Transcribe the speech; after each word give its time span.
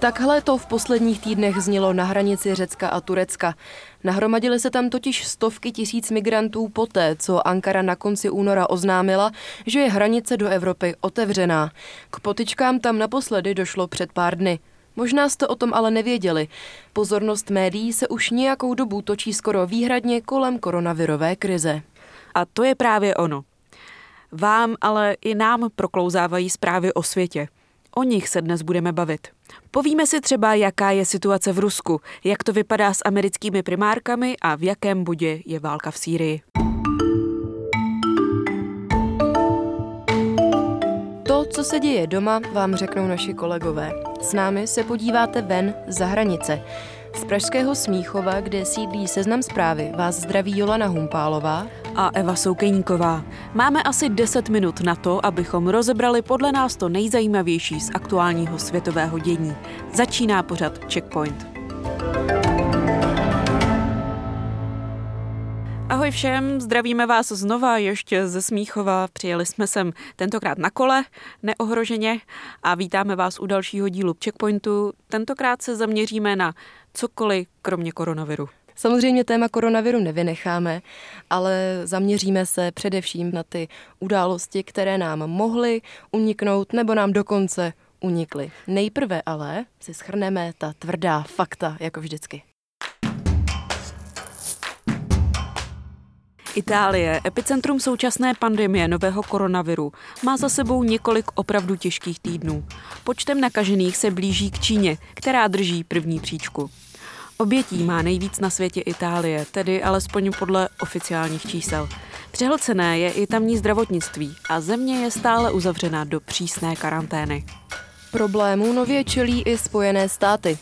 Takhle 0.00 0.40
to 0.40 0.58
v 0.58 0.66
posledních 0.66 1.20
týdnech 1.20 1.56
znělo 1.56 1.92
na 1.92 2.04
hranici 2.04 2.54
Řecka 2.54 2.88
a 2.88 3.00
Turecka. 3.00 3.54
Nahromadily 4.04 4.60
se 4.60 4.70
tam 4.70 4.90
totiž 4.90 5.26
stovky 5.26 5.72
tisíc 5.72 6.10
migrantů 6.10 6.68
poté, 6.68 7.16
co 7.18 7.48
Ankara 7.48 7.82
na 7.82 7.96
konci 7.96 8.30
února 8.30 8.70
oznámila, 8.70 9.30
že 9.66 9.80
je 9.80 9.90
hranice 9.90 10.36
do 10.36 10.48
Evropy 10.48 10.94
otevřená. 11.00 11.70
K 12.10 12.20
potičkám 12.20 12.80
tam 12.80 12.98
naposledy 12.98 13.54
došlo 13.54 13.88
před 13.88 14.12
pár 14.12 14.38
dny. 14.38 14.58
Možná 14.96 15.28
jste 15.28 15.46
o 15.46 15.54
tom 15.54 15.74
ale 15.74 15.90
nevěděli. 15.90 16.48
Pozornost 16.92 17.50
médií 17.50 17.92
se 17.92 18.08
už 18.08 18.30
nějakou 18.30 18.74
dobu 18.74 19.02
točí 19.02 19.32
skoro 19.32 19.66
výhradně 19.66 20.20
kolem 20.20 20.58
koronavirové 20.58 21.36
krize. 21.36 21.82
A 22.34 22.44
to 22.44 22.64
je 22.64 22.74
právě 22.74 23.14
ono. 23.14 23.44
Vám, 24.32 24.76
ale 24.80 25.16
i 25.20 25.34
nám 25.34 25.70
proklouzávají 25.76 26.50
zprávy 26.50 26.94
o 26.94 27.02
světě. 27.02 27.48
O 27.96 28.02
nich 28.02 28.28
se 28.28 28.42
dnes 28.42 28.62
budeme 28.62 28.92
bavit. 28.92 29.28
Povíme 29.70 30.06
si 30.06 30.20
třeba, 30.20 30.54
jaká 30.54 30.90
je 30.90 31.04
situace 31.04 31.52
v 31.52 31.58
Rusku, 31.58 32.00
jak 32.24 32.44
to 32.44 32.52
vypadá 32.52 32.94
s 32.94 33.02
americkými 33.04 33.62
primárkami 33.62 34.36
a 34.42 34.54
v 34.56 34.62
jakém 34.62 35.04
bodě 35.04 35.40
je 35.46 35.60
válka 35.60 35.90
v 35.90 35.98
Sýrii. 35.98 36.40
To, 41.26 41.44
co 41.44 41.64
se 41.64 41.80
děje 41.80 42.06
doma, 42.06 42.40
vám 42.52 42.76
řeknou 42.76 43.06
naši 43.06 43.34
kolegové. 43.34 43.92
S 44.20 44.32
námi 44.32 44.66
se 44.66 44.84
podíváte 44.84 45.42
ven 45.42 45.74
za 45.88 46.06
hranice. 46.06 46.62
Z 47.14 47.24
Pražského 47.24 47.74
Smíchova, 47.74 48.40
kde 48.40 48.64
sídlí 48.64 49.08
seznam 49.08 49.42
zprávy, 49.42 49.92
vás 49.96 50.14
zdraví 50.14 50.58
Jolana 50.58 50.86
Humpálová 50.86 51.66
a 51.96 52.10
Eva 52.14 52.36
Soukejníková. 52.36 53.24
Máme 53.54 53.82
asi 53.82 54.08
10 54.08 54.48
minut 54.48 54.80
na 54.80 54.96
to, 54.96 55.26
abychom 55.26 55.68
rozebrali 55.68 56.22
podle 56.22 56.52
nás 56.52 56.76
to 56.76 56.88
nejzajímavější 56.88 57.80
z 57.80 57.90
aktuálního 57.94 58.58
světového 58.58 59.18
dění. 59.18 59.56
Začíná 59.94 60.42
pořad 60.42 60.92
Checkpoint. 60.92 61.46
Ahoj 65.88 66.10
všem, 66.10 66.60
zdravíme 66.60 67.06
vás 67.06 67.28
znova 67.28 67.78
ještě 67.78 68.26
ze 68.26 68.42
Smíchova. 68.42 69.08
Přijeli 69.12 69.46
jsme 69.46 69.66
sem 69.66 69.92
tentokrát 70.16 70.58
na 70.58 70.70
kole, 70.70 71.04
neohroženě 71.42 72.20
a 72.62 72.74
vítáme 72.74 73.16
vás 73.16 73.40
u 73.40 73.46
dalšího 73.46 73.88
dílu 73.88 74.14
Checkpointu. 74.24 74.92
Tentokrát 75.08 75.62
se 75.62 75.76
zaměříme 75.76 76.36
na 76.36 76.54
cokoliv 76.94 77.48
kromě 77.62 77.92
koronaviru. 77.92 78.48
Samozřejmě 78.80 79.24
téma 79.24 79.48
koronaviru 79.48 80.00
nevynecháme, 80.00 80.82
ale 81.30 81.80
zaměříme 81.84 82.46
se 82.46 82.72
především 82.72 83.32
na 83.32 83.42
ty 83.42 83.68
události, 83.98 84.62
které 84.62 84.98
nám 84.98 85.18
mohly 85.18 85.82
uniknout 86.10 86.72
nebo 86.72 86.94
nám 86.94 87.12
dokonce 87.12 87.72
unikly. 88.00 88.50
Nejprve 88.66 89.22
ale 89.26 89.64
si 89.80 89.94
schrneme 89.94 90.52
ta 90.58 90.72
tvrdá 90.78 91.22
fakta, 91.22 91.76
jako 91.80 92.00
vždycky. 92.00 92.42
Itálie, 96.54 97.20
epicentrum 97.26 97.80
současné 97.80 98.34
pandemie 98.34 98.88
nového 98.88 99.22
koronaviru, 99.22 99.92
má 100.24 100.36
za 100.36 100.48
sebou 100.48 100.82
několik 100.82 101.26
opravdu 101.34 101.76
těžkých 101.76 102.20
týdnů. 102.20 102.64
Počtem 103.04 103.40
nakažených 103.40 103.96
se 103.96 104.10
blíží 104.10 104.50
k 104.50 104.58
Číně, 104.58 104.96
která 105.14 105.48
drží 105.48 105.84
první 105.84 106.20
příčku. 106.20 106.70
Obětí 107.40 107.84
má 107.84 108.02
nejvíc 108.02 108.40
na 108.40 108.50
světě 108.50 108.80
Itálie, 108.80 109.44
tedy 109.50 109.82
alespoň 109.82 110.30
podle 110.38 110.68
oficiálních 110.80 111.46
čísel. 111.46 111.88
Přehlcené 112.30 112.98
je 112.98 113.10
i 113.10 113.26
tamní 113.26 113.58
zdravotnictví 113.58 114.36
a 114.48 114.60
země 114.60 114.96
je 114.96 115.10
stále 115.10 115.52
uzavřena 115.52 116.04
do 116.04 116.20
přísné 116.20 116.76
karantény. 116.76 117.44
Problémů 118.10 118.72
nově 118.72 119.04
čelí 119.04 119.42
i 119.42 119.58
Spojené 119.58 120.08
státy. 120.08 120.58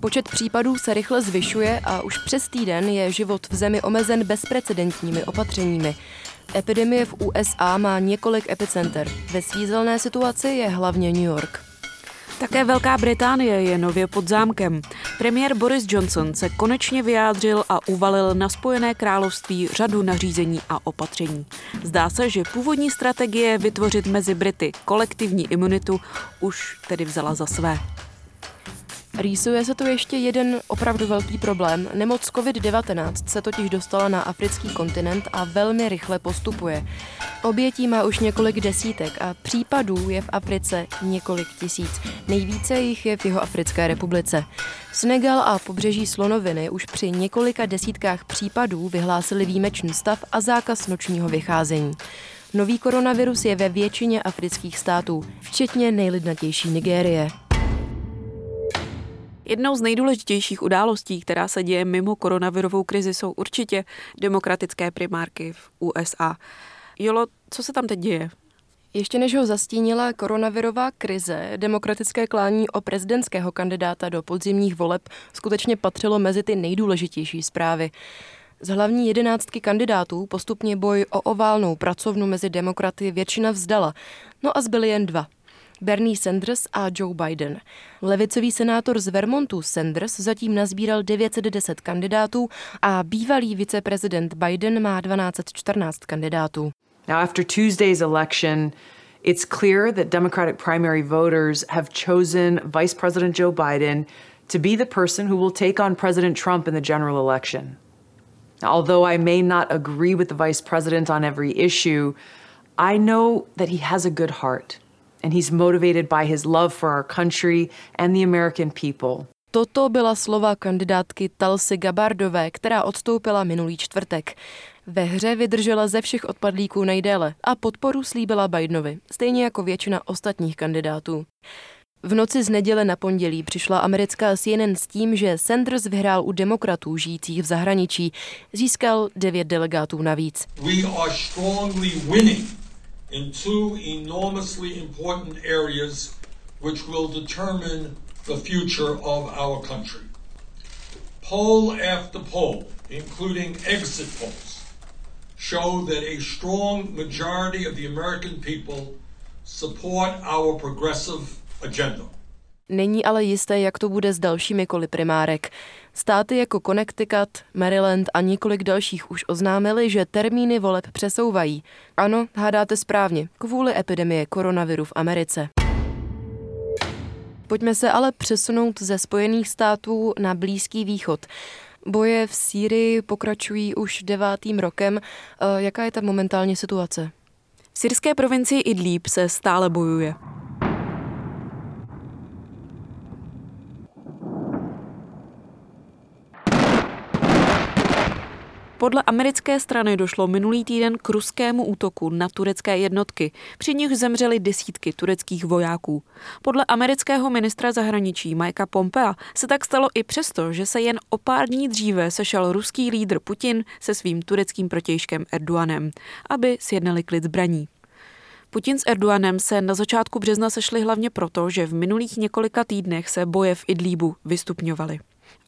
Počet 0.00 0.28
případů 0.28 0.78
se 0.78 0.94
rychle 0.94 1.22
zvyšuje 1.22 1.80
a 1.84 2.02
už 2.02 2.18
přes 2.18 2.48
týden 2.48 2.88
je 2.88 3.12
život 3.12 3.46
v 3.50 3.54
zemi 3.54 3.82
omezen 3.82 4.24
bezprecedentními 4.24 5.24
opatřeními. 5.24 5.96
Epidemie 6.54 7.04
v 7.04 7.14
USA 7.18 7.78
má 7.78 7.98
několik 7.98 8.50
epicenter. 8.50 9.08
Ve 9.32 9.42
svízelné 9.42 9.98
situaci 9.98 10.48
je 10.48 10.68
hlavně 10.68 11.12
New 11.12 11.22
York. 11.22 11.69
Také 12.40 12.64
Velká 12.64 12.98
Británie 12.98 13.62
je 13.62 13.78
nově 13.78 14.06
pod 14.06 14.28
zámkem. 14.28 14.80
Premiér 15.18 15.54
Boris 15.54 15.84
Johnson 15.88 16.34
se 16.34 16.48
konečně 16.48 17.02
vyjádřil 17.02 17.64
a 17.68 17.88
uvalil 17.88 18.34
na 18.34 18.48
Spojené 18.48 18.94
království 18.94 19.68
řadu 19.68 20.02
nařízení 20.02 20.60
a 20.68 20.78
opatření. 20.84 21.46
Zdá 21.82 22.10
se, 22.10 22.30
že 22.30 22.42
původní 22.52 22.90
strategie 22.90 23.58
vytvořit 23.58 24.06
mezi 24.06 24.34
Brity 24.34 24.72
kolektivní 24.84 25.52
imunitu 25.52 26.00
už 26.40 26.80
tedy 26.88 27.04
vzala 27.04 27.34
za 27.34 27.46
své. 27.46 27.78
Rýsuje 29.20 29.64
se 29.64 29.74
tu 29.74 29.86
ještě 29.86 30.16
jeden 30.16 30.60
opravdu 30.68 31.06
velký 31.06 31.38
problém. 31.38 31.88
Nemoc 31.94 32.20
COVID-19 32.20 33.12
se 33.26 33.42
totiž 33.42 33.70
dostala 33.70 34.08
na 34.08 34.20
africký 34.20 34.68
kontinent 34.68 35.28
a 35.32 35.44
velmi 35.44 35.88
rychle 35.88 36.18
postupuje. 36.18 36.86
Obětí 37.42 37.88
má 37.88 38.02
už 38.02 38.18
několik 38.18 38.60
desítek 38.60 39.22
a 39.22 39.34
případů 39.42 40.10
je 40.10 40.22
v 40.22 40.28
Africe 40.32 40.86
několik 41.02 41.48
tisíc. 41.60 42.00
Nejvíce 42.28 42.80
jich 42.80 43.06
je 43.06 43.16
v 43.16 43.24
jeho 43.24 43.42
Africké 43.42 43.88
republice. 43.88 44.44
Senegal 44.92 45.40
a 45.40 45.58
pobřeží 45.58 46.06
Slonoviny 46.06 46.70
už 46.70 46.84
při 46.84 47.10
několika 47.10 47.66
desítkách 47.66 48.24
případů 48.24 48.88
vyhlásili 48.88 49.44
výjimečný 49.44 49.94
stav 49.94 50.24
a 50.32 50.40
zákaz 50.40 50.86
nočního 50.86 51.28
vycházení. 51.28 51.92
Nový 52.54 52.78
koronavirus 52.78 53.44
je 53.44 53.56
ve 53.56 53.68
většině 53.68 54.22
afrických 54.22 54.78
států, 54.78 55.24
včetně 55.40 55.92
nejlidnatější 55.92 56.70
Nigérie. 56.70 57.49
Jednou 59.50 59.76
z 59.76 59.80
nejdůležitějších 59.80 60.62
událostí, 60.62 61.20
která 61.20 61.48
se 61.48 61.62
děje 61.62 61.84
mimo 61.84 62.16
koronavirovou 62.16 62.84
krizi, 62.84 63.14
jsou 63.14 63.32
určitě 63.32 63.84
demokratické 64.20 64.90
primárky 64.90 65.52
v 65.52 65.70
USA. 65.78 66.36
Jolo, 66.98 67.26
co 67.50 67.62
se 67.62 67.72
tam 67.72 67.86
teď 67.86 67.98
děje? 67.98 68.30
Ještě 68.94 69.18
než 69.18 69.34
ho 69.34 69.46
zastínila 69.46 70.12
koronavirová 70.12 70.90
krize, 70.90 71.52
demokratické 71.56 72.26
klání 72.26 72.68
o 72.68 72.80
prezidentského 72.80 73.52
kandidáta 73.52 74.08
do 74.08 74.22
podzimních 74.22 74.74
voleb 74.74 75.08
skutečně 75.32 75.76
patřilo 75.76 76.18
mezi 76.18 76.42
ty 76.42 76.56
nejdůležitější 76.56 77.42
zprávy. 77.42 77.90
Z 78.60 78.68
hlavní 78.68 79.08
jedenáctky 79.08 79.60
kandidátů 79.60 80.26
postupně 80.26 80.76
boj 80.76 81.06
o 81.10 81.20
oválnou 81.20 81.76
pracovnu 81.76 82.26
mezi 82.26 82.50
demokraty 82.50 83.10
většina 83.10 83.50
vzdala, 83.50 83.94
no 84.42 84.56
a 84.56 84.60
zbyly 84.60 84.88
jen 84.88 85.06
dva– 85.06 85.26
Bernie 85.82 86.16
Sanders 86.16 86.66
a 86.72 86.90
Joe 86.98 87.14
Biden. 87.14 87.60
Levicový 88.02 88.52
senátor 88.52 88.98
z 88.98 89.08
Vermontu 89.08 89.62
Sanders 89.62 90.20
zatím 90.20 90.54
nazbíral 90.54 91.02
910 91.02 91.80
kandidátů 91.80 92.48
a 92.82 93.02
bývalý 93.02 93.54
viceprezident 93.54 94.34
Biden 94.34 94.82
má 94.82 95.00
1214 95.00 95.98
kandidátů. 95.98 96.72
Now 97.08 97.16
after 97.16 97.44
Tuesday's 97.44 98.00
election, 98.00 98.72
it's 99.22 99.44
clear 99.44 99.92
that 99.92 100.06
Democratic 100.08 100.56
primary 100.64 101.02
voters 101.02 101.64
have 101.68 101.88
chosen 102.06 102.60
Vice 102.64 102.94
President 102.94 103.38
Joe 103.38 103.52
Biden 103.52 104.04
to 104.52 104.58
be 104.58 104.76
the 104.76 104.86
person 104.94 105.28
who 105.28 105.36
will 105.36 105.52
take 105.52 105.82
on 105.82 105.94
President 105.94 106.36
Trump 106.36 106.68
in 106.68 106.74
the 106.74 106.80
general 106.80 107.18
election. 107.18 107.76
Although 108.62 109.06
I 109.12 109.18
may 109.18 109.42
not 109.42 109.66
agree 109.70 110.14
with 110.14 110.28
the 110.28 110.34
vice 110.34 110.60
president 110.60 111.08
on 111.08 111.24
every 111.24 111.58
issue, 111.58 112.14
I 112.78 112.98
know 112.98 113.46
that 113.56 113.68
he 113.68 113.78
has 113.78 114.04
a 114.04 114.10
good 114.10 114.30
heart 114.30 114.78
and 115.22 115.32
he's 115.34 115.50
motivated 115.50 116.08
by 116.08 116.26
his 116.26 116.44
love 116.44 116.68
for 116.68 116.90
our 116.90 117.04
country 117.04 117.68
and 117.98 118.14
the 118.14 118.22
American 118.24 118.70
people. 118.70 119.26
Toto 119.50 119.88
byla 119.88 120.14
slova 120.14 120.56
kandidátky 120.56 121.30
Talsy 121.36 121.76
Gabardové, 121.76 122.50
která 122.50 122.84
odstoupila 122.84 123.44
minulý 123.44 123.76
čtvrtek. 123.76 124.34
Ve 124.86 125.04
hře 125.04 125.36
vydržela 125.36 125.88
ze 125.88 126.00
všech 126.00 126.24
odpadlíků 126.24 126.84
nejdéle 126.84 127.34
a 127.44 127.54
podporu 127.54 128.02
slíbila 128.02 128.48
Bidenovi, 128.48 128.98
stejně 129.12 129.44
jako 129.44 129.62
většina 129.62 130.08
ostatních 130.08 130.56
kandidátů. 130.56 131.26
V 132.02 132.14
noci 132.14 132.42
z 132.42 132.48
neděle 132.48 132.84
na 132.84 132.96
pondělí 132.96 133.42
přišla 133.42 133.78
americká 133.78 134.36
CNN 134.36 134.76
s 134.76 134.86
tím, 134.86 135.16
že 135.16 135.38
Sanders 135.38 135.84
vyhrál 135.86 136.24
u 136.24 136.32
demokratů 136.32 136.96
žijících 136.96 137.42
v 137.42 137.46
zahraničí. 137.46 138.12
Získal 138.52 139.08
devět 139.16 139.46
delegátů 139.46 140.02
navíc. 140.02 140.46
We 140.62 140.88
are 141.02 141.12
strongly 141.12 141.90
winning 141.90 142.59
in 143.10 143.32
two 143.32 143.76
enormously 143.76 144.80
important 144.80 145.44
areas 145.44 146.14
which 146.60 146.86
will 146.86 147.08
determine 147.08 147.96
the 148.26 148.36
future 148.36 148.92
of 149.02 149.28
our 149.28 149.62
country. 149.62 150.02
Poll 151.22 151.72
after 151.72 152.18
poll, 152.18 152.70
including 152.88 153.56
exit 153.66 154.08
polls, 154.18 154.62
show 155.36 155.84
that 155.86 156.02
a 156.02 156.20
strong 156.20 156.94
majority 156.94 157.64
of 157.64 157.76
the 157.76 157.86
American 157.86 158.40
people 158.40 158.94
support 159.44 160.10
our 160.22 160.54
progressive 160.54 161.38
agenda. 161.62 162.04
Není 162.70 163.04
ale 163.04 163.24
jisté, 163.24 163.60
jak 163.60 163.78
to 163.78 163.88
bude 163.88 164.12
s 164.12 164.18
dalšími 164.18 164.66
koly 164.66 164.86
primárek. 164.86 165.50
Státy 165.94 166.36
jako 166.36 166.60
Connecticut, 166.66 167.28
Maryland 167.54 168.08
a 168.14 168.20
několik 168.20 168.64
dalších 168.64 169.10
už 169.10 169.24
oznámili, 169.28 169.90
že 169.90 170.06
termíny 170.06 170.58
voleb 170.58 170.86
přesouvají. 170.92 171.62
Ano, 171.96 172.26
hádáte 172.36 172.76
správně, 172.76 173.28
kvůli 173.38 173.78
epidemie 173.78 174.26
koronaviru 174.26 174.84
v 174.84 174.92
Americe. 174.96 175.48
Pojďme 177.46 177.74
se 177.74 177.90
ale 177.90 178.12
přesunout 178.12 178.82
ze 178.82 178.98
Spojených 178.98 179.48
států 179.48 180.14
na 180.18 180.34
Blízký 180.34 180.84
východ. 180.84 181.26
Boje 181.86 182.26
v 182.26 182.34
Sýrii 182.34 183.02
pokračují 183.02 183.74
už 183.74 184.02
devátým 184.02 184.58
rokem. 184.58 184.98
Eh, 184.98 185.62
jaká 185.62 185.84
je 185.84 185.90
ta 185.90 186.00
momentálně 186.00 186.56
situace? 186.56 187.10
V 187.72 187.78
syrské 187.78 188.14
provincii 188.14 188.60
Idlib 188.60 189.06
se 189.06 189.28
stále 189.28 189.70
bojuje. 189.70 190.14
Podle 198.80 199.02
americké 199.02 199.60
strany 199.60 199.96
došlo 199.96 200.26
minulý 200.26 200.64
týden 200.64 200.98
k 201.02 201.08
ruskému 201.08 201.64
útoku 201.64 202.10
na 202.10 202.28
turecké 202.28 202.78
jednotky, 202.78 203.32
při 203.58 203.74
nich 203.74 203.96
zemřely 203.96 204.40
desítky 204.40 204.92
tureckých 204.92 205.44
vojáků. 205.44 206.02
Podle 206.42 206.64
amerického 206.68 207.30
ministra 207.30 207.72
zahraničí 207.72 208.34
Mikea 208.34 208.66
Pompea 208.66 209.14
se 209.34 209.46
tak 209.46 209.64
stalo 209.64 209.88
i 209.94 210.02
přesto, 210.02 210.52
že 210.52 210.66
se 210.66 210.80
jen 210.80 210.98
o 211.10 211.18
pár 211.18 211.48
dní 211.48 211.68
dříve 211.68 212.10
sešel 212.10 212.52
ruský 212.52 212.90
lídr 212.90 213.18
Putin 213.24 213.64
se 213.80 213.94
svým 213.94 214.22
tureckým 214.22 214.68
protějškem 214.68 215.24
Erdoganem, 215.32 215.90
aby 216.30 216.56
sjednali 216.60 217.02
klid 217.02 217.24
zbraní. 217.24 217.68
Putin 218.50 218.78
s 218.78 218.82
Erdoganem 218.86 219.38
se 219.38 219.60
na 219.60 219.74
začátku 219.74 220.18
března 220.18 220.50
sešli 220.50 220.82
hlavně 220.82 221.10
proto, 221.10 221.50
že 221.50 221.66
v 221.66 221.74
minulých 221.74 222.16
několika 222.16 222.64
týdnech 222.64 223.08
se 223.08 223.26
boje 223.26 223.54
v 223.54 223.64
Idlíbu 223.68 224.16
vystupňovaly 224.24 224.98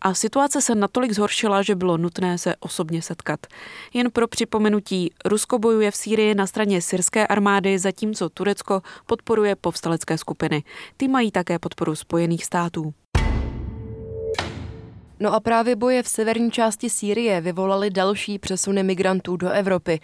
a 0.00 0.14
situace 0.14 0.62
se 0.62 0.74
natolik 0.74 1.12
zhoršila, 1.12 1.62
že 1.62 1.74
bylo 1.74 1.96
nutné 1.96 2.38
se 2.38 2.56
osobně 2.56 3.02
setkat. 3.02 3.46
Jen 3.94 4.10
pro 4.10 4.28
připomenutí, 4.28 5.12
Rusko 5.24 5.58
bojuje 5.58 5.90
v 5.90 5.96
Sýrii 5.96 6.34
na 6.34 6.46
straně 6.46 6.82
syrské 6.82 7.26
armády, 7.26 7.78
zatímco 7.78 8.28
Turecko 8.28 8.82
podporuje 9.06 9.56
povstalecké 9.56 10.18
skupiny. 10.18 10.62
Ty 10.96 11.08
mají 11.08 11.30
také 11.30 11.58
podporu 11.58 11.94
Spojených 11.94 12.44
států. 12.44 12.94
No 15.22 15.34
a 15.34 15.40
právě 15.40 15.76
boje 15.76 16.02
v 16.02 16.08
severní 16.08 16.50
části 16.50 16.90
Sýrie 16.90 17.40
vyvolaly 17.40 17.90
další 17.90 18.38
přesuny 18.38 18.82
migrantů 18.82 19.36
do 19.36 19.50
Evropy. 19.50 20.00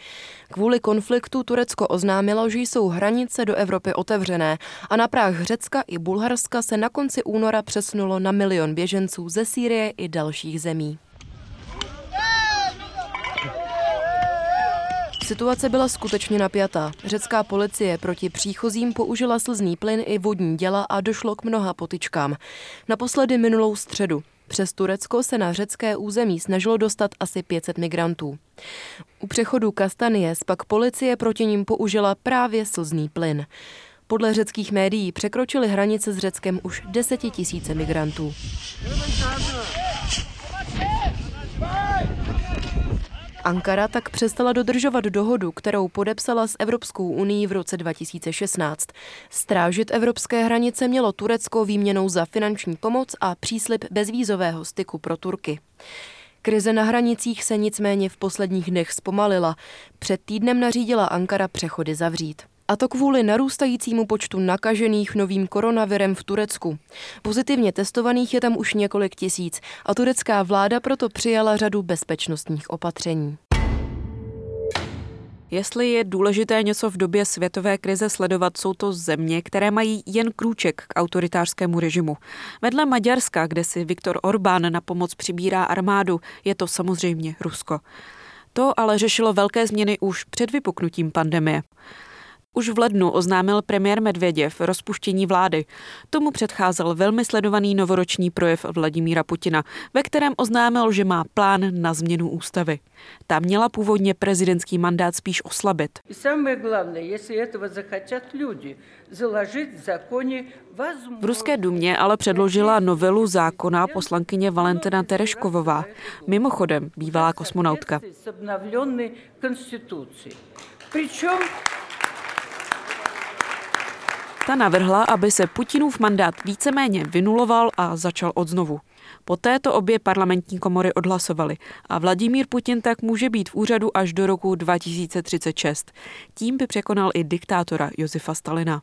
Kvůli 0.53 0.81
konfliktu 0.81 1.43
Turecko 1.43 1.87
oznámilo, 1.87 2.51
že 2.51 2.59
jsou 2.59 2.89
hranice 2.89 3.45
do 3.45 3.55
Evropy 3.55 3.95
otevřené 3.95 4.59
a 4.91 4.97
na 4.97 5.09
práh 5.09 5.43
Řecka 5.43 5.83
i 5.87 5.99
Bulharska 5.99 6.63
se 6.63 6.77
na 6.77 6.89
konci 6.89 7.25
února 7.25 7.63
přesunulo 7.63 8.19
na 8.19 8.33
milion 8.33 8.75
běženců 8.75 9.29
ze 9.29 9.45
Sýrie 9.45 9.91
i 9.97 10.09
dalších 10.09 10.61
zemí. 10.61 10.99
Situace 15.25 15.69
byla 15.69 15.89
skutečně 15.89 16.39
napjatá. 16.39 16.93
Řecká 17.05 17.43
policie 17.43 17.99
proti 17.99 18.31
příchozím 18.31 18.93
použila 18.93 19.39
slzný 19.39 19.77
plyn 19.77 20.03
i 20.07 20.19
vodní 20.19 20.57
děla 20.57 20.87
a 20.89 21.01
došlo 21.01 21.37
k 21.37 21.45
mnoha 21.45 21.75
potyčkám. 21.75 22.37
Naposledy 22.89 23.39
minulou 23.39 23.77
středu. 23.77 24.23
Přes 24.49 24.73
Turecko 24.73 25.23
se 25.23 25.39
na 25.39 25.53
řecké 25.53 25.97
území 25.97 26.41
snažilo 26.41 26.77
dostat 26.77 27.11
asi 27.21 27.43
500 27.43 27.79
migrantů. 27.79 28.39
U 29.21 29.27
přechodu 29.27 29.73
Kastanies 29.73 30.45
pak 30.45 30.65
policie 30.65 31.17
proti 31.17 31.47
ním 31.47 31.65
použila 31.65 32.15
právě 32.15 32.67
slzný 32.67 33.09
plyn. 33.09 33.47
Podle 34.07 34.35
řeckých 34.35 34.73
médií 34.73 35.13
překročili 35.13 35.69
hranice 35.69 36.13
s 36.13 36.19
Řeckem 36.19 36.61
už 36.63 36.83
desetitisíce 36.87 37.75
migrantů. 37.75 38.35
Ankara 43.45 43.89
tak 43.89 44.11
přestala 44.11 44.53
dodržovat 44.53 45.05
dohodu, 45.05 45.53
kterou 45.53 45.89
podepsala 45.89 46.47
s 46.47 46.57
Evropskou 46.59 47.09
unii 47.09 47.47
v 47.47 47.53
roce 47.53 47.77
2016. 47.77 48.87
Strážit 49.31 49.91
evropské 49.91 50.45
hranice 50.45 50.89
mělo 50.89 51.13
Turecko 51.13 51.65
výměnou 51.65 52.09
za 52.09 52.25
finanční 52.25 52.77
pomoc 52.77 53.17
a 53.21 53.35
příslip 53.35 53.85
bezvízového 53.91 54.65
styku 54.65 54.99
pro 54.99 55.17
Turky. 55.17 55.61
Krize 56.43 56.73
na 56.73 56.83
hranicích 56.83 57.45
se 57.45 57.57
nicméně 57.57 58.09
v 58.09 58.17
posledních 58.17 58.71
dnech 58.71 58.93
zpomalila. 58.93 59.57
Před 59.99 60.21
týdnem 60.25 60.61
nařídila 60.61 61.07
Ankara 61.07 61.49
přechody 61.49 61.95
zavřít. 61.95 62.43
A 62.71 62.77
to 62.77 62.89
kvůli 62.89 63.23
narůstajícímu 63.23 64.07
počtu 64.07 64.39
nakažených 64.39 65.15
novým 65.15 65.47
koronavirem 65.47 66.15
v 66.15 66.25
Turecku. 66.25 66.79
Pozitivně 67.23 67.73
testovaných 67.73 68.35
je 68.35 68.41
tam 68.41 68.57
už 68.57 68.75
několik 68.75 69.15
tisíc 69.15 69.61
a 69.87 69.95
turecká 69.95 70.43
vláda 70.43 70.81
proto 70.81 71.09
přijala 71.09 71.57
řadu 71.57 71.83
bezpečnostních 71.83 72.71
opatření. 72.71 73.39
Jestli 75.51 75.91
je 75.91 76.05
důležité 76.05 76.63
něco 76.63 76.91
v 76.91 76.97
době 76.97 77.25
světové 77.25 77.79
krize 77.79 78.11
sledovat, 78.11 78.57
jsou 78.57 78.75
to 78.75 78.93
země, 78.93 79.43
které 79.43 79.71
mají 79.71 80.03
jen 80.07 80.33
krůček 80.37 80.83
k 80.89 81.01
autoritářskému 81.01 81.81
režimu. 81.81 82.17
Vedle 82.63 82.87
Maďarska, 82.87 83.47
kde 83.47 83.65
si 83.65 83.85
Viktor 83.85 84.19
Orbán 84.23 84.73
na 84.73 84.81
pomoc 84.81 85.15
přibírá 85.15 85.65
armádu, 85.65 86.21
je 86.45 86.55
to 86.55 86.67
samozřejmě 86.67 87.37
Rusko. 87.41 87.81
To 88.53 88.81
ale 88.81 88.99
řešilo 88.99 89.33
velké 89.33 89.67
změny 89.67 89.99
už 90.01 90.25
před 90.25 90.53
vypuknutím 90.53 91.11
pandemie. 91.11 91.63
Už 92.59 92.69
v 92.69 92.79
lednu 92.79 93.11
oznámil 93.11 93.63
premiér 93.63 94.03
Medvěděv 94.03 94.61
rozpuštění 94.61 95.27
vlády. 95.27 95.65
Tomu 96.11 96.31
předcházel 96.31 96.95
velmi 96.95 97.25
sledovaný 97.25 97.75
novoroční 97.75 98.31
projev 98.31 98.67
Vladimíra 98.75 99.25
Putina, 99.25 99.63
ve 99.95 100.03
kterém 100.03 100.33
oznámil, 100.37 100.93
že 100.93 101.05
má 101.05 101.25
plán 101.35 101.61
na 101.83 101.95
změnu 101.95 102.31
ústavy. 102.31 102.79
Ta 103.27 103.39
měla 103.39 103.69
původně 103.69 104.15
prezidentský 104.15 104.79
mandát 104.79 105.17
spíš 105.17 105.45
oslabit. 105.45 105.99
V 111.21 111.25
ruské 111.25 111.57
dumě 111.57 111.99
ale 111.99 112.17
předložila 112.17 112.81
novelu 112.81 113.27
zákona 113.27 113.87
poslankyně 113.87 114.51
Valentina 114.51 115.03
Tereškovová, 115.03 115.85
mimochodem 116.27 116.91
bývalá 116.97 117.33
kosmonautka. 117.33 118.01
Přičem 120.91 121.39
ta 124.49 124.55
navrhla, 124.55 125.05
aby 125.05 125.31
se 125.31 125.47
Putinův 125.47 126.01
mandát 126.01 126.35
víceméně 126.45 127.05
vynuloval 127.05 127.71
a 127.77 127.97
začal 127.97 128.33
odznovu. 128.35 128.81
Poté 129.25 129.59
to 129.59 129.75
obě 129.75 129.99
parlamentní 129.99 130.59
komory 130.59 130.95
odhlasovaly 130.95 131.57
a 131.89 131.99
Vladimír 131.99 132.47
Putin 132.49 132.83
tak 132.83 133.03
může 133.03 133.31
být 133.31 133.49
v 133.49 133.55
úřadu 133.55 133.97
až 133.97 134.13
do 134.13 134.27
roku 134.27 134.55
2036. 134.55 135.93
Tím 136.35 136.57
by 136.57 136.67
překonal 136.67 137.11
i 137.15 137.25
diktátora 137.25 137.91
Josefa 137.99 138.35
Stalina. 138.35 138.83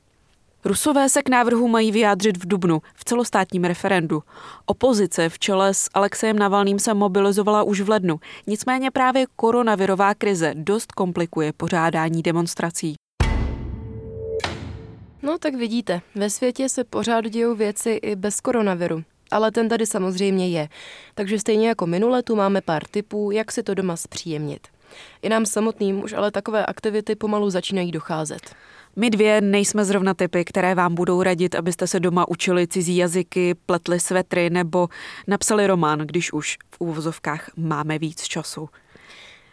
Rusové 0.66 1.10
se 1.10 1.24
k 1.24 1.30
návrhu 1.30 1.68
mají 1.68 1.92
vyjádřit 1.92 2.38
v 2.38 2.48
Dubnu 2.48 2.82
v 2.96 3.06
celostátním 3.06 3.64
referendu. 3.64 4.24
Opozice 4.66 5.30
v 5.30 5.40
čele 5.40 5.74
s 5.74 5.90
Alexejem 5.94 6.40
Navalným 6.40 6.80
se 6.80 6.94
mobilizovala 6.94 7.64
už 7.64 7.82
v 7.82 7.90
lednu, 7.90 8.20
nicméně 8.48 8.92
právě 8.92 9.26
koronavirová 9.36 10.14
krize 10.14 10.54
dost 10.56 10.92
komplikuje 10.92 11.54
pořádání 11.54 12.22
demonstrací. 12.22 12.96
No 15.26 15.38
tak 15.38 15.56
vidíte, 15.56 16.02
ve 16.16 16.30
světě 16.30 16.70
se 16.70 16.84
pořád 16.84 17.26
dějou 17.26 17.56
věci 17.56 17.90
i 17.90 18.16
bez 18.16 18.42
koronaviru. 18.42 19.04
Ale 19.32 19.52
ten 19.52 19.70
tady 19.70 19.86
samozřejmě 19.86 20.50
je. 20.50 20.70
Takže 21.16 21.40
stejně 21.40 21.68
jako 21.68 21.88
minule 21.88 22.24
tu 22.24 22.36
máme 22.36 22.62
pár 22.62 22.84
tipů, 22.84 23.32
jak 23.32 23.52
si 23.52 23.64
to 23.64 23.74
doma 23.74 23.96
zpříjemnit. 23.96 24.68
I 25.22 25.30
nám 25.30 25.46
samotným 25.46 26.04
už 26.04 26.14
ale 26.14 26.32
takové 26.32 26.66
aktivity 26.66 27.16
pomalu 27.16 27.50
začínají 27.50 27.92
docházet. 27.92 28.56
My 28.96 29.10
dvě 29.10 29.42
nejsme 29.42 29.86
zrovna 29.86 30.14
typy, 30.14 30.46
které 30.46 30.76
vám 30.76 30.96
budou 30.96 31.24
radit, 31.24 31.56
abyste 31.56 31.88
se 31.88 32.00
doma 32.00 32.28
učili 32.28 32.68
cizí 32.68 32.98
jazyky, 32.98 33.56
pletli 33.66 34.00
svetry 34.00 34.50
nebo 34.50 34.88
napsali 35.28 35.68
román, 35.68 36.00
když 36.00 36.34
už 36.34 36.58
v 36.72 36.82
úvozovkách 36.82 37.50
máme 37.58 38.00
víc 38.00 38.22
času. 38.24 38.70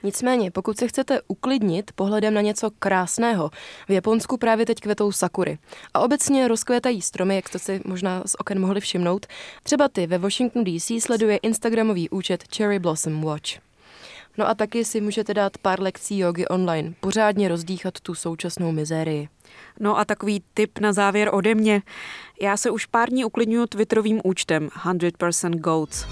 Nicméně, 0.03 0.51
pokud 0.51 0.79
se 0.79 0.89
chcete 0.89 1.21
uklidnit 1.29 1.93
pohledem 1.95 2.35
na 2.35 2.41
něco 2.41 2.71
krásného, 2.79 3.51
v 3.89 3.93
Japonsku 3.93 4.37
právě 4.37 4.67
teď 4.67 4.81
kvetou 4.81 5.13
sakury. 5.13 5.59
A 5.95 6.01
obecně 6.01 6.49
rozkvétají 6.49 7.03
stromy, 7.03 7.37
jak 7.37 7.49
jste 7.49 7.59
si 7.59 7.81
možná 7.85 8.23
z 8.27 8.37
oken 8.39 8.61
mohli 8.61 8.81
všimnout. 8.81 9.27
Třeba 9.63 9.89
ty 9.89 10.07
ve 10.07 10.19
Washington 10.19 10.65
DC 10.65 10.91
sleduje 11.01 11.37
Instagramový 11.37 12.11
účet 12.11 12.45
Cherry 12.57 12.79
Blossom 12.79 13.23
Watch. 13.23 13.73
No 14.39 14.49
a 14.49 14.55
taky 14.55 14.85
si 14.85 15.01
můžete 15.01 15.35
dát 15.35 15.59
pár 15.59 15.81
lekcí 15.83 16.19
jogy 16.19 16.47
online, 16.47 16.95
pořádně 17.01 17.49
rozdýchat 17.49 18.01
tu 18.01 18.15
současnou 18.15 18.73
mizérii. 18.73 19.29
No 19.81 19.99
a 19.99 20.05
takový 20.05 20.43
tip 20.55 20.79
na 20.79 20.93
závěr 20.93 21.31
ode 21.33 21.55
mě. 21.55 21.83
Já 22.43 22.57
se 22.57 22.71
už 22.71 22.87
pár 22.87 23.09
dní 23.09 23.25
uklidňuju 23.25 23.67
Twitterovým 23.67 24.21
účtem 24.25 24.69
100% 24.69 25.55
Goats. 25.55 26.07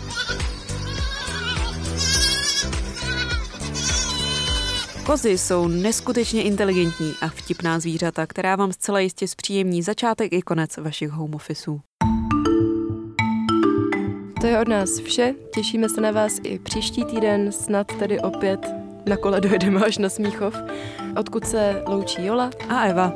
Kozy 5.11 5.39
jsou 5.39 5.69
neskutečně 5.69 6.43
inteligentní 6.43 7.15
a 7.21 7.29
vtipná 7.29 7.81
zvířata, 7.81 8.27
která 8.27 8.57
vám 8.57 8.73
zcela 8.73 9.01
jistě 9.01 9.29
zpříjemní 9.29 9.83
začátek 9.83 10.33
i 10.33 10.43
konec 10.43 10.77
vašich 10.77 11.11
home 11.11 11.35
officeů. 11.35 11.81
To 14.41 14.47
je 14.47 14.61
od 14.61 14.69
nás 14.69 15.01
vše. 15.01 15.35
Těšíme 15.55 15.89
se 15.89 16.01
na 16.01 16.11
vás 16.11 16.33
i 16.43 16.59
příští 16.59 17.05
týden, 17.05 17.53
snad 17.53 17.87
tedy 17.99 18.21
opět 18.21 18.67
na 19.07 19.17
kole 19.17 19.41
dojedeme 19.41 19.81
až 19.81 19.99
na 19.99 20.09
Smíchov, 20.09 20.55
odkud 21.17 21.47
se 21.47 21.83
loučí 21.87 22.27
Jola 22.27 22.51
a 22.69 22.85
Eva. 22.85 23.13